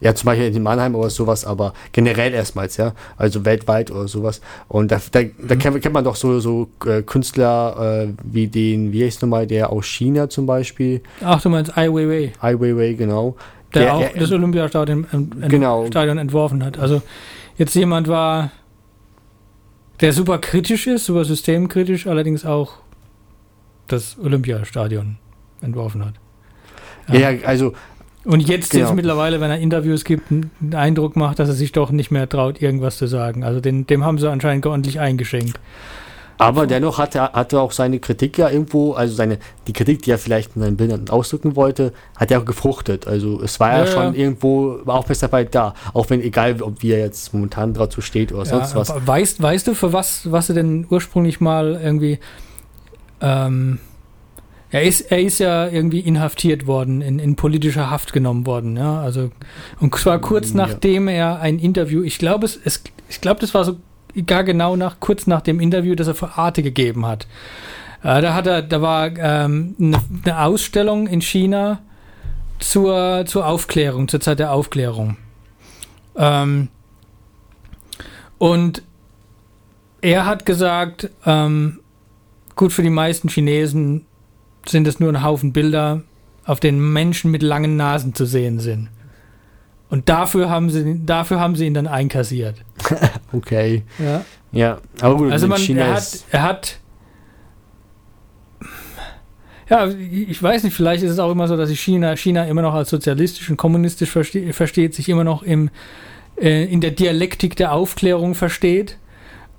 [0.00, 2.92] Ja, zum Beispiel in Mannheim oder sowas, aber generell erstmals, ja.
[3.16, 4.42] Also weltweit oder sowas.
[4.68, 8.92] Und da, da, da kennt, kennt man doch so, so äh, Künstler äh, wie den,
[8.92, 12.92] wie heißt nochmal, der aus China zum Beispiel, Ach, du meinst Ai Weiwei, Ai Weiwei,
[12.92, 13.36] genau.
[13.72, 15.06] der, Der- auch er- das Olympiastadion
[15.48, 15.86] Genau.
[15.86, 16.78] Stadion entworfen hat.
[16.78, 17.00] Also
[17.56, 18.50] jetzt jemand war,
[20.02, 22.74] der super kritisch ist, super systemkritisch, allerdings auch
[23.86, 25.16] das Olympiastadion
[25.62, 26.14] entworfen hat.
[27.18, 27.72] Ja, also,
[28.24, 28.84] Und jetzt, Genau.
[28.86, 32.28] jetzt mittlerweile, wenn er Interviews gibt, einen Eindruck macht, dass er sich doch nicht mehr
[32.28, 33.42] traut, irgendwas zu sagen.
[33.44, 35.58] Also den, dem haben sie anscheinend ordentlich eingeschenkt.
[36.38, 40.02] aber dennoch hat er, hat er auch seine Kritik ja irgendwo, also seine, die Kritik,
[40.02, 43.06] die er vielleicht in seinen Bildern ausdrücken wollte, hat er auch gefruchtet.
[43.06, 44.20] Also es war ja, Ja, schon ja.
[44.20, 45.74] irgendwo Aufmerksamkeit da.
[45.92, 48.90] Auch wenn, egal ob er jetzt momentan dazu steht oder sonst Ja, was.
[48.90, 52.18] aber Weißt, weißt du, für was, was er denn ursprünglich mal irgendwie.
[53.20, 53.78] Ähm,
[54.72, 58.76] er, ist, er ist ja irgendwie inhaftiert worden, in, in politischer Haft genommen worden.
[58.76, 59.02] Ja?
[59.02, 59.30] Also,
[59.80, 60.66] und zwar kurz Ja.
[60.66, 63.76] nachdem er ein Interview, ich glaube, es, es, ich glaube, das war so
[64.26, 67.26] gar genau nach, kurz nach dem Interview, das er für Arte gegeben hat.
[68.02, 71.80] Äh, da hat er, da war ähm, eine, eine Ausstellung in China
[72.58, 75.18] zur, zur Aufklärung, zur Zeit der Aufklärung.
[76.16, 76.68] Ähm,
[78.38, 78.82] und
[80.00, 81.80] er hat gesagt, ähm,
[82.56, 84.06] gut für die meisten Chinesen
[84.66, 86.02] sind es nur ein Haufen Bilder,
[86.44, 88.88] auf denen Menschen mit langen Nasen zu sehen sind.
[89.88, 92.56] Und dafür haben sie, dafür haben sie ihn dann einkassiert.
[93.34, 93.82] Okay.
[93.98, 94.24] Ja.
[94.52, 96.78] Ja, aber gut, Also man, China er hat, er hat,
[99.70, 102.60] ja, ich weiß nicht, vielleicht ist es auch immer so, dass sich China, China immer
[102.60, 105.70] noch als sozialistisch und kommunistisch verste versteht, sich immer noch im,
[106.38, 108.98] äh, in der Dialektik der Aufklärung versteht.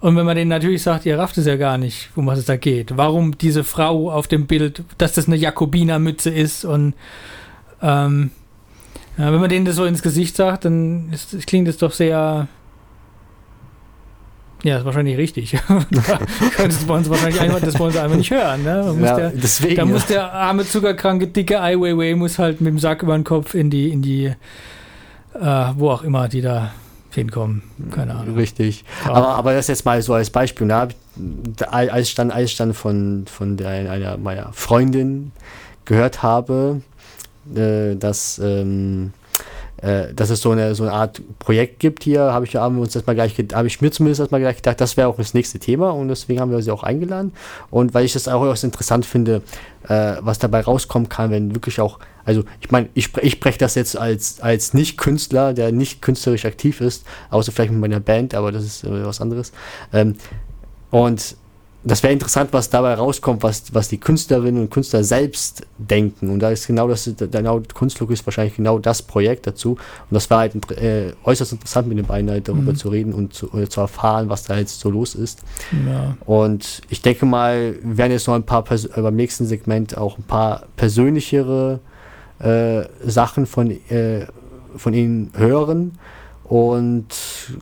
[0.04, 2.44] Und wenn man denen natürlich sagt, ihr rafft es ja gar nicht, um was es
[2.44, 2.98] da geht.
[2.98, 6.94] Warum diese Frau auf dem Bild, dass das eine Jakobinermütze ist und
[7.82, 8.32] ähm,
[9.18, 12.50] ja, wenn man denen das so ins Gesicht sagt, dann ist, klingt es doch sehr
[14.64, 15.58] ja, ist wahrscheinlich richtig.
[16.58, 18.62] das wollen sie wahrscheinlich einfach, das wollen sie einfach nicht hören.
[18.62, 18.84] Ne?
[18.86, 19.76] Man muss Ja, der, deswegen.
[19.78, 23.24] da muss der arme, zuckerkranke, dicke Ai Weiwei muss halt mit dem Sack über den
[23.24, 26.74] Kopf in die, in die, äh, wo auch immer die da
[27.16, 27.64] hinkommen.
[27.92, 28.36] Keine Ahnung.
[28.36, 28.84] Richtig.
[29.06, 29.14] Ja.
[29.14, 30.68] Aber, aber das jetzt mal so als Beispiel.
[30.68, 30.88] Da-
[31.70, 35.32] als ich dann, als ich dann von, von der, einer meiner Freundin
[35.86, 36.82] gehört habe,
[37.56, 39.14] äh, dass, ähm,
[39.84, 43.82] äh, dass es so eine, so eine Art Projekt gibt hier, habe ich, haben ich
[43.82, 46.62] mir zumindest erstmal gleich gedacht, das wäre auch das nächste Thema und deswegen haben wir
[46.62, 47.34] sie auch eingeladen.
[47.70, 49.42] Und weil ich das auch durchaus interessant finde,
[49.90, 53.76] äh, was dabei rauskommen kann, wenn wirklich auch, also ich meine, ich, ich spreche das
[53.76, 58.54] jetzt als, als Nicht-Künstler, der nicht künstlerisch aktiv ist, außer vielleicht mit meiner Band, aber
[58.54, 59.52] das ist äh, was anderes.
[59.92, 60.16] Ähm,
[60.92, 61.36] und
[61.86, 66.30] das wäre interessant, was dabei rauskommt, was, was die Künstlerinnen und Künstler selbst denken.
[66.30, 69.72] Und da ist genau das, genau, Kunstlook ist wahrscheinlich genau das Projekt dazu.
[69.72, 69.80] Und
[70.12, 72.76] das war halt äh, äußerst interessant, mit den beiden halt darüber Mhm.
[72.78, 75.42] zu reden und zu, äh, zu erfahren, was da jetzt so los ist.
[75.86, 76.16] Ja.
[76.26, 79.98] Und ich denke mal, wir werden jetzt noch ein paar Pers äh, beim nächsten Segment
[79.98, 81.80] auch ein paar persönlichere
[82.40, 84.26] äh, Sachen von, äh,
[84.78, 85.98] von Ihnen hören.
[86.46, 87.08] Und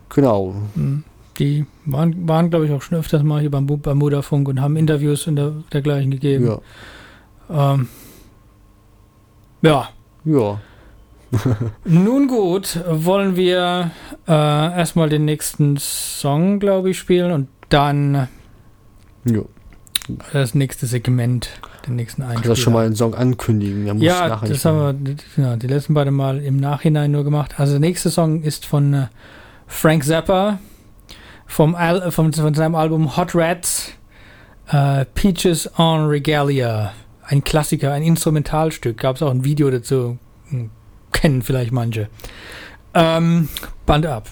[0.10, 1.04] genau, Hm.
[1.40, 4.76] Die waren, waren glaube ich, auch schon öfters mal hier beim, beim Mutterfunk und haben
[4.76, 6.46] Interviews und der, dergleichen gegeben.
[7.50, 7.74] ja.
[7.74, 7.88] Ähm,
[9.62, 9.90] ja.
[10.24, 10.60] Ja,
[11.86, 13.92] Nun gut, wollen wir
[14.28, 18.28] äh, erstmal den nächsten Song, glaube ich, spielen und dann
[19.24, 19.42] ja.
[20.34, 21.50] das nächste Segment,
[21.88, 22.56] den nächsten Kannst Einspieler.
[22.56, 24.02] du schon mal einen Song ankündigen?
[24.02, 27.56] Ja, das haben wir ja, die letzten beiden Mal im Nachhinein nur gemacht.
[27.58, 29.08] Also der nächste Song ist von äh,
[29.68, 30.60] Frank Zappa
[31.52, 33.92] vom Al vom, von seinem Album Hot Rats
[34.70, 36.94] äh, Peaches on Regalia.
[37.24, 38.98] Ein Klassiker, ein Instrumentalstück.
[38.98, 40.18] Gab es auch ein Video dazu.
[40.50, 40.70] Hm,
[41.12, 42.08] Kennen vielleicht manche.
[42.94, 43.50] Ähm,
[43.86, 44.30] Band ab.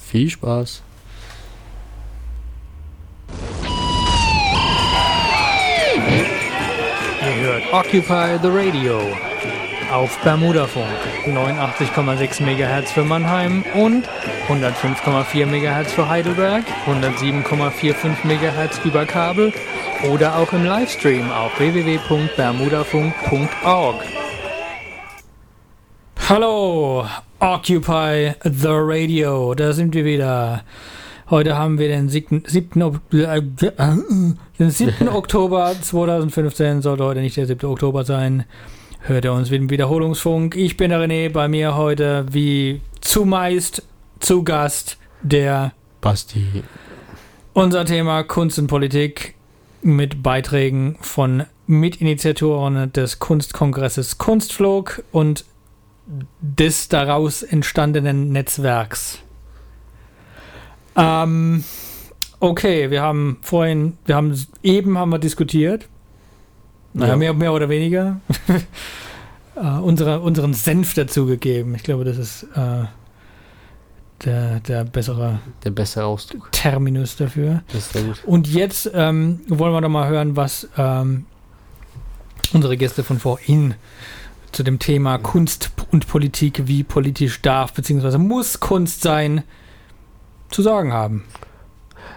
[0.00, 0.82] Viel Spaß.
[7.20, 9.00] Ihr hört Occupy the Radio
[9.92, 10.86] auf Bermudafunk
[11.26, 14.04] 89,6 MHz für Mannheim und
[14.48, 19.52] 105,4 MHz für Heidelberg, 107,45 MHz über Kabel
[20.12, 23.96] oder auch im Livestream auf www.bermudafunk.org.
[26.28, 27.06] Hallo,
[27.40, 30.62] Occupy the Radio, da sind wir wieder.
[31.30, 32.42] Heute haben wir den 7.
[32.46, 32.82] 7.
[32.82, 33.40] Ok- äh,
[34.58, 35.08] den 7.
[35.12, 37.66] Oktober 2015, sollte heute nicht der 7.
[37.68, 38.44] Oktober sein.
[39.06, 40.56] Hört ihr uns mit dem Wiederholungsfunk.
[40.56, 43.82] Ich bin der René, bei mir heute wie zumeist
[44.18, 46.62] zu Gast der Basti.
[47.52, 49.34] unser Thema Kunst und Politik
[49.82, 55.44] mit Beiträgen von Mitinitiatoren des Kunstkongresses Kunstflog und
[56.40, 59.18] des daraus entstandenen Netzwerks.
[60.96, 61.62] Ähm,
[62.40, 65.88] okay, wir haben vorhin, wir haben eben haben wir diskutiert.
[66.94, 67.16] Naja, Ja.
[67.16, 68.20] mehr, mehr oder weniger.
[69.56, 71.74] äh, unsere, unseren Senf dazugegeben.
[71.74, 72.84] Ich glaube, das ist äh,
[74.24, 76.50] der, der bessere Der bessere Ausdruck.
[76.52, 77.62] Terminus dafür.
[77.68, 78.22] Das ist sehr gut.
[78.24, 81.26] Und jetzt ähm, wollen wir doch mal hören, was ähm,
[82.52, 83.74] unsere Gäste von vorhin
[84.52, 88.18] zu dem Thema Kunst und Politik, wie politisch darf bzw.
[88.18, 89.42] muss Kunst sein,
[90.48, 91.24] zu sagen haben.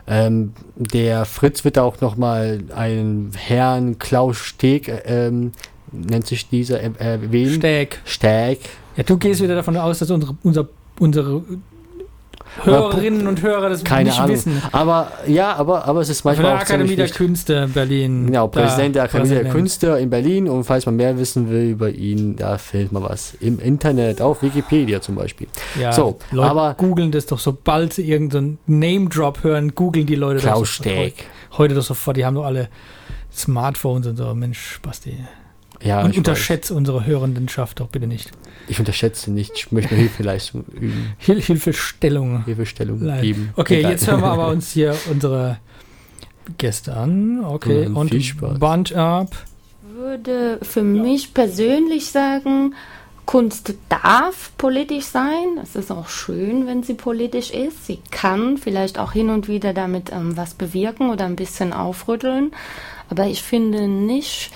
[0.07, 5.51] Ähm, der Fritz wird auch nochmal einen Herrn Klaus Steg, äh, ähm,
[5.91, 7.55] nennt sich dieser, äh, erwähnen.
[7.55, 7.99] Steg.
[8.05, 8.59] Steg.
[8.95, 10.67] Ja, du gehst wieder davon aus, dass unsere, unser,
[10.99, 11.43] unsere
[12.63, 14.35] Hörerinnen und Hörer das Keine nicht Ahnung.
[14.35, 14.61] wissen.
[14.71, 17.09] Aber ja, aber, aber es ist Von manchmal der auch Akademie der.
[17.09, 18.27] Künste Berlin.
[18.27, 19.55] Genau, Präsident der Akademie der Präsident.
[19.55, 23.33] Künste in Berlin und falls man mehr wissen will über ihn, da findet man was
[23.39, 25.47] im Internet, auf Wikipedia zum Beispiel.
[25.79, 30.39] Ja, So, Leute aber- googeln das doch, sobald sie irgendeinen Name-Drop hören, googeln die Leute
[30.41, 30.95] Klaus das sofort.
[30.95, 31.25] Steg.
[31.57, 32.69] Heute doch sofort, die haben doch alle
[33.33, 34.33] Smartphones und so.
[34.35, 35.13] Mensch, Basti.
[35.83, 38.31] Ja, und ich, unterschätze unsere Hörendenschaft doch bitte nicht.
[38.31, 38.37] weiß.
[38.67, 42.43] ich unterschätze nicht, ich möchte Hilfeleistung üben, Hil Hilfestellung.
[42.45, 43.21] Hilfestellung Leid.
[43.21, 43.49] geben.
[43.55, 43.91] Okay, Egal.
[43.91, 45.59] jetzt hören wir aber uns hier unsere
[46.57, 47.43] Gäste an.
[47.45, 48.59] Okay, Mhm, und viel Spaß.
[48.59, 49.29] Bunch Up.
[49.95, 52.73] würde für mich persönlich sagen,
[53.25, 55.59] Kunst darf politisch sein.
[55.61, 57.85] Es ist auch schön, wenn sie politisch ist.
[57.85, 62.51] Sie kann vielleicht auch hin und wieder damit ähm, was bewirken oder ein bisschen aufrütteln.
[63.09, 64.51] Aber ich finde nicht,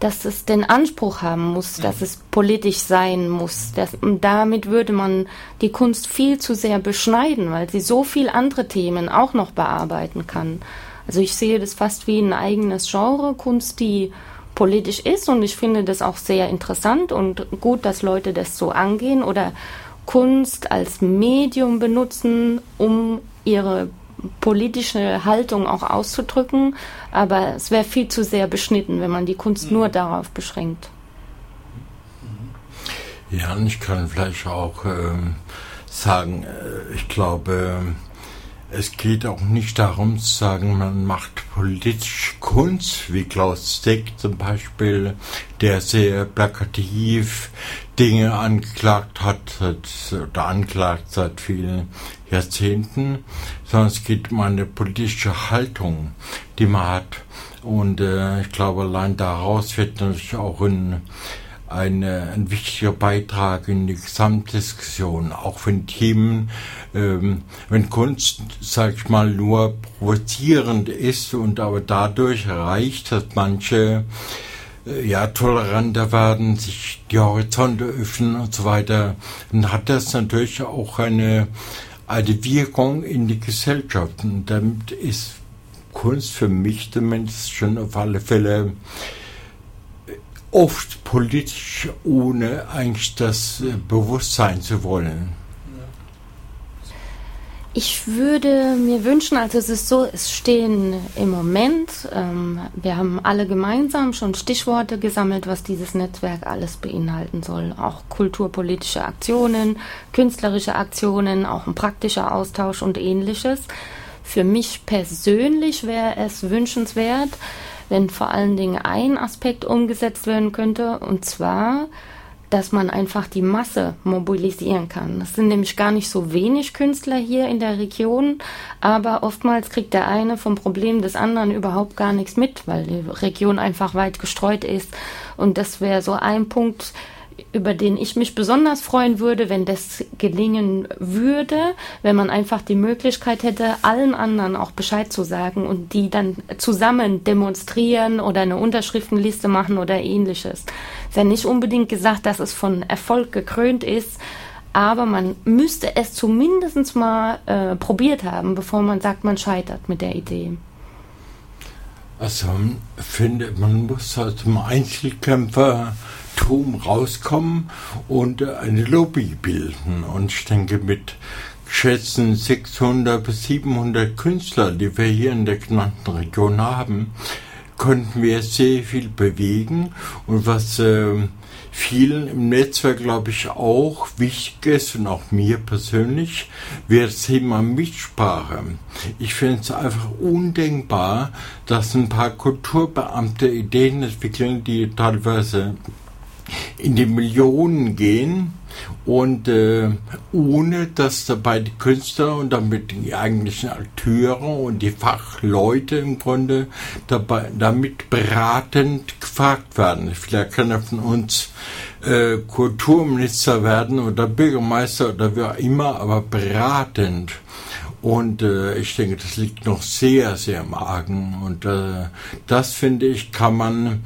[0.00, 3.72] dass es den Anspruch haben muss, dass es politisch sein muss.
[3.74, 5.26] Das, und damit würde man
[5.60, 10.26] die Kunst viel zu sehr beschneiden, weil sie so viel andere Themen auch noch bearbeiten
[10.26, 10.60] kann.
[11.06, 14.12] Also ich sehe das fast wie ein eigenes Genre, Kunst, die
[14.54, 18.70] politisch ist und ich finde das auch sehr interessant und gut, dass Leute das so
[18.70, 19.52] angehen oder
[20.06, 23.88] Kunst als Medium benutzen, um ihre
[24.40, 26.76] politische Haltung auch auszudrücken,
[27.10, 30.90] aber es wäre viel zu sehr beschnitten, wenn man die Kunst nur darauf beschränkt.
[33.30, 35.36] Ja, und ich kann vielleicht auch ähm,
[35.86, 37.82] sagen, äh, ich glaube,
[38.70, 44.36] es geht auch nicht darum zu sagen, man macht politische Kunst, wie Klaus Steck zum
[44.36, 45.14] Beispiel,
[45.60, 47.50] der sehr plakativ
[47.96, 49.60] Dinge angeklagt hat
[50.10, 51.90] oder anklagt seit vielen
[52.28, 53.24] Jahrzehnten,
[53.64, 56.10] sondern es geht um eine politische Haltung,
[56.58, 57.22] die man hat.
[57.62, 61.02] Und äh, ich glaube, allein daraus wird natürlich auch ein
[61.74, 66.50] ein, äh, ein wichtiger Beitrag in die Gesamtdiskussion, auch wenn Themen,
[66.94, 74.04] ähm, wenn Kunst, sag ich mal, nur provozierend ist und aber dadurch erreicht, dass manche
[74.86, 79.16] äh, ja toleranter werden, sich die Horizonte öffnen und so weiter,
[79.50, 81.48] dann hat das natürlich auch eine,
[82.06, 84.24] eine Wirkung in die Gesellschaft.
[84.24, 85.34] Und damit ist
[85.92, 88.72] Kunst für mich zumindest schon auf alle Fälle
[90.54, 95.30] oft politisch, ohne eigentlich das äh, Bewusstsein zu wollen.
[97.76, 103.18] Ich würde mir wünschen, also es ist so, es stehen im Moment, ähm, wir haben
[103.24, 107.74] alle gemeinsam schon Stichworte gesammelt, was dieses Netzwerk alles beinhalten soll.
[107.76, 109.78] Auch kulturpolitische Aktionen,
[110.12, 113.62] künstlerische Aktionen, auch ein praktischer Austausch und ähnliches.
[114.22, 117.30] Für mich persönlich wäre es wünschenswert,
[117.88, 121.86] wenn vor allen Dingen ein Aspekt umgesetzt werden könnte, und zwar
[122.54, 125.20] dass man einfach die Masse mobilisieren kann.
[125.20, 128.38] Es sind nämlich gar nicht so wenig Künstler hier in der Region,
[128.80, 133.02] aber oftmals kriegt der eine vom Problem des anderen überhaupt gar nichts mit, weil die
[133.10, 134.94] Region einfach weit gestreut ist.
[135.36, 136.92] Und das wäre so ein Punkt,
[137.54, 141.56] über den ich mich besonders freuen würde, wenn das gelingen würde,
[142.02, 146.36] wenn man einfach die Möglichkeit hätte, allen anderen auch Bescheid zu sagen und die dann
[146.58, 150.66] zusammen demonstrieren oder eine Unterschriftenliste machen oder ähnliches.
[151.08, 154.18] Ist ja nicht unbedingt gesagt, dass es von Erfolg gekrönt ist,
[154.72, 160.00] aber man müsste es zumindest mal äh, probiert haben, bevor man sagt, man scheitert mit
[160.00, 160.56] der Idee.
[162.18, 162.48] Also
[162.96, 164.58] finde, man muss aus dem
[166.34, 167.70] Einzelkämpfertum rauskommen
[168.08, 170.04] und äh, eine Lobby bilden.
[170.04, 171.16] Und ich denke, mit
[171.66, 177.12] geschätzten 600 bis 700 Künstler, die wir hier in der genannten Region haben,
[177.78, 179.92] könnten wir sehr viel bewegen.
[180.26, 181.14] Und was äh,
[181.72, 186.48] vielen im Netzwerk, glaube ich, auch wichtig ist und auch mir persönlich,
[186.86, 188.62] wäre das Thema Mitsprache.
[189.18, 191.32] Ich finde es einfach undenkbar,
[191.66, 195.74] dass ein paar Kulturbeamte Ideen entwickeln, die teilweise
[196.78, 198.52] in die Millionen gehen
[199.06, 199.90] und äh,
[200.32, 206.68] ohne dass dabei die Künstler und damit die eigentlichen Akteure und die Fachleute im Grunde
[207.06, 210.14] dabei, damit beratend gefragt werden.
[210.14, 211.50] Vielleicht kann er von uns
[212.02, 217.32] äh, Kulturminister werden oder Bürgermeister oder auch immer, aber beratend.
[218.00, 221.40] Und äh, ich denke, das liegt noch sehr, sehr im Argen.
[221.42, 222.08] Und äh,
[222.46, 224.04] das, finde ich, kann man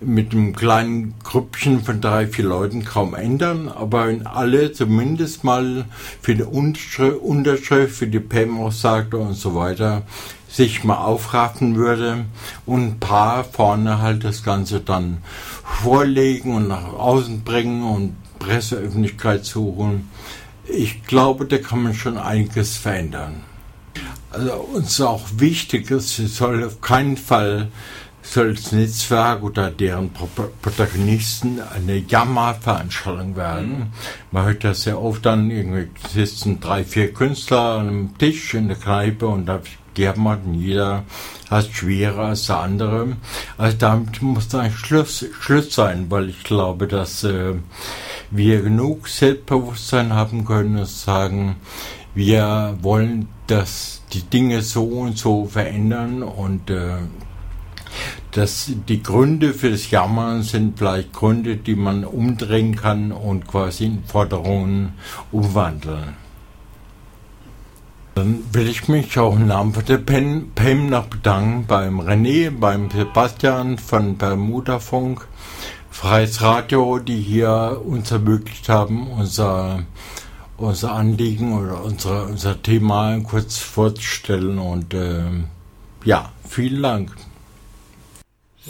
[0.00, 5.84] mit einem kleinen Grüppchen von drei, vier Leuten kaum ändern, aber wenn alle zumindest mal
[6.22, 10.02] für die Unterschrift, für die PEM-Aussage und so weiter
[10.48, 12.24] sich mal aufraffen würde
[12.66, 15.18] und ein paar vorne halt das Ganze dann
[15.62, 20.08] vorlegen und nach außen bringen und Presseöffentlichkeit suchen.
[20.66, 23.42] Ich glaube, da kann man schon einiges verändern.
[24.32, 27.68] Also uns auch wichtig ist, es soll auf keinen Fall
[28.32, 33.92] soll das Netzwerk oder deren Protagonisten eine Jammerveranstaltung werden.
[34.30, 38.68] Man hört das sehr oft dann, irgendwie sitzen drei, vier Künstler an einem Tisch in
[38.68, 39.60] der Kneipe und da
[39.96, 41.02] jammert und jeder
[41.50, 43.16] hat schwerer als der andere.
[43.58, 47.54] Also damit muss dann Schluss, Schluss sein, weil ich glaube, dass äh,
[48.30, 51.56] wir genug Selbstbewusstsein haben können und sagen,
[52.14, 56.98] wir wollen, dass die Dinge so und so verändern und äh,
[58.32, 63.86] dass die Gründe für das Jammern sind vielleicht Gründe, die man umdrehen kann und quasi
[63.86, 64.94] in Forderungen
[65.32, 66.14] umwandeln.
[68.14, 72.50] Dann will ich mich auch im Namen von der PEM, PEM noch bedanken beim René,
[72.50, 75.26] beim Sebastian von Bermuda Funk,
[75.90, 79.84] Freies Radio, die hier uns ermöglicht haben, unser,
[80.56, 84.58] unser Anliegen oder unser, unser Thema kurz vorzustellen.
[84.58, 85.22] Und äh,
[86.04, 87.12] ja, vielen Dank.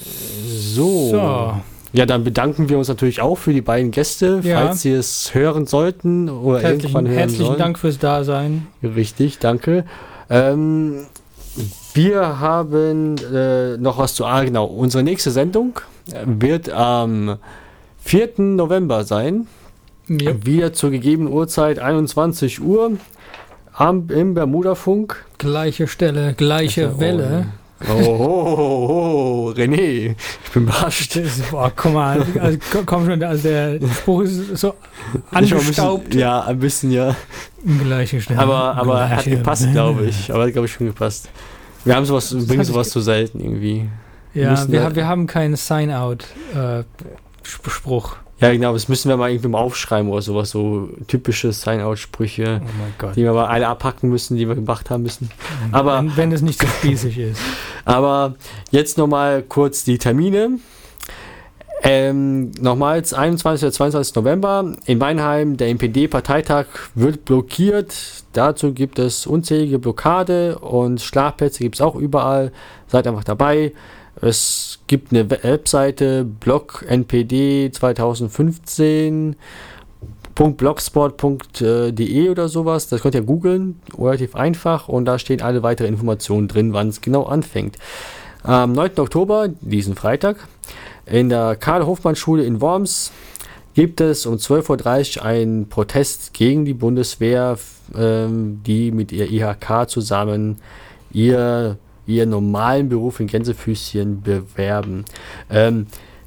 [0.05, 1.11] So.
[1.11, 1.55] so.
[1.93, 4.61] Ja, dann bedanken wir uns natürlich auch für die beiden Gäste, ja.
[4.61, 7.59] falls sie es hören sollten oder herzlichen, irgendwann hören Herzlichen sollen.
[7.59, 8.67] Dank fürs Dasein.
[8.83, 9.85] Richtig, danke.
[10.29, 11.07] Ähm,
[11.95, 14.25] wir haben äh, noch was zu.
[14.25, 14.67] Ah, genau.
[14.67, 15.81] Unsere nächste Sendung
[16.25, 17.39] wird am
[18.03, 18.31] 4.
[18.39, 19.49] November sein.
[20.07, 20.33] Ja.
[20.45, 22.93] Wieder zur gegebenen Uhrzeit 21 Uhr
[23.73, 25.25] am, im Bermuda-Funk.
[25.39, 27.47] Gleiche Stelle, gleiche also, Welle.
[27.89, 30.15] Oh, oh, oh, oh, René,
[30.45, 31.19] ich bin überrascht.
[31.51, 34.75] Boah, guck mal, also, komm schon, also der Spruch ist so
[35.31, 36.05] angestaubt.
[36.05, 37.17] Bisschen, ja, ein bisschen, ja.
[37.83, 38.39] Gleiche Stelle.
[38.39, 40.31] Aber, aber er hat gepasst, glaube ich.
[40.31, 41.31] Aber hat, glaube ich, schon gepasst.
[41.85, 43.89] Wir haben sowas, bringen sowas zu selten irgendwie.
[44.35, 48.13] Ja, wir, wir, wir haben keinen Sign-Out-Spruch.
[48.13, 52.63] Äh, ja, genau, das müssen wir mal irgendwie mal aufschreiben oder sowas, so typische Sign-Out-Sprüche,
[53.03, 55.31] oh die wir mal alle abhacken müssen, die wir gemacht haben müssen.
[55.73, 57.41] Aber wenn, wenn es nicht so spießig ist.
[57.85, 58.37] Aber
[58.71, 60.59] jetzt nochmal kurz die Termine.
[61.83, 63.65] Ähm, nochmals 21.
[63.65, 64.15] oder 22.
[64.15, 67.95] November in Weinheim, der NPD-Parteitag wird blockiert.
[68.35, 72.53] Dazu gibt es unzählige Blockade und Schlafplätze gibt es auch überall.
[72.87, 73.73] Seid einfach dabei.
[74.23, 79.37] Es gibt eine Webseite blog npd 2015
[80.35, 82.89] blogspot.de oder sowas.
[82.89, 87.01] Das könnt ihr googeln, relativ einfach und da stehen alle weiteren Informationen drin, wann es
[87.01, 87.77] genau anfängt.
[88.43, 88.99] Am 9.
[88.99, 90.49] Oktober, diesen Freitag,
[91.05, 93.13] in der Karl-Hofmann-Schule in Worms
[93.75, 97.59] gibt es um 12.30 Uhr einen Protest gegen die Bundeswehr,
[97.95, 100.59] ähm, die mit ihr IHK zusammen
[101.13, 101.77] ihr
[102.11, 105.05] ihren normalen Beruf in Gänsefüßchen bewerben.
[105.51, 105.87] Ähm,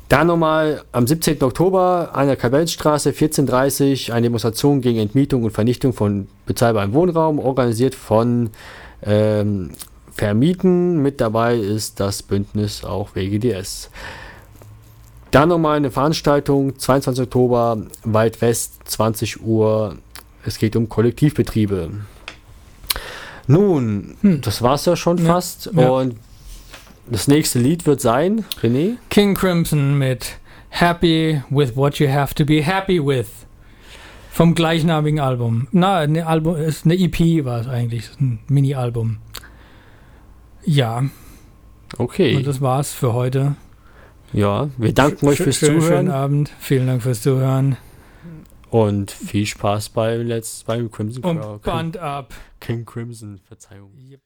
[0.09, 1.41] dann nochmal am 17.
[1.41, 7.95] Oktober an der Kabelstraße 14.30 eine Demonstration gegen Entmietung und Vernichtung von bezahlbarem Wohnraum, organisiert
[7.95, 8.51] von
[9.03, 9.71] ähm,
[10.11, 11.01] Vermieten.
[11.01, 13.89] Mit dabei ist das Bündnis auch WGDS.
[15.31, 17.23] Dann nochmal eine Veranstaltung, 22.
[17.23, 19.97] Oktober, Wald West, 20 Uhr.
[20.45, 21.89] Es geht um Kollektivbetriebe.
[23.47, 24.41] Nun, hm.
[24.41, 25.25] das war's ja schon ja.
[25.25, 25.69] fast.
[25.73, 25.89] Ja.
[25.89, 26.15] Und
[27.09, 28.95] das nächste Lied wird sein, René?
[29.09, 30.37] King Crimson mit
[30.69, 33.27] Happy with What You Have to Be Happy With.
[34.31, 35.67] Vom gleichnamigen Album.
[35.71, 39.17] Na, eine Album ist eine EP war es eigentlich, ein Mini-Album.
[40.65, 41.03] Ja.
[41.97, 42.37] Okay.
[42.37, 43.55] Und das war's für heute.
[44.31, 45.81] Ja, wir danken Sch euch fürs Zuhören.
[45.81, 46.51] Schönen Abend.
[46.59, 47.77] Vielen Dank fürs Zuhören.
[48.74, 52.34] Und viel Spaß beim, Let's, beim Crimson Und Band ab.
[52.59, 53.91] King Crimson, Verzeihung.
[54.09, 54.24] Yep.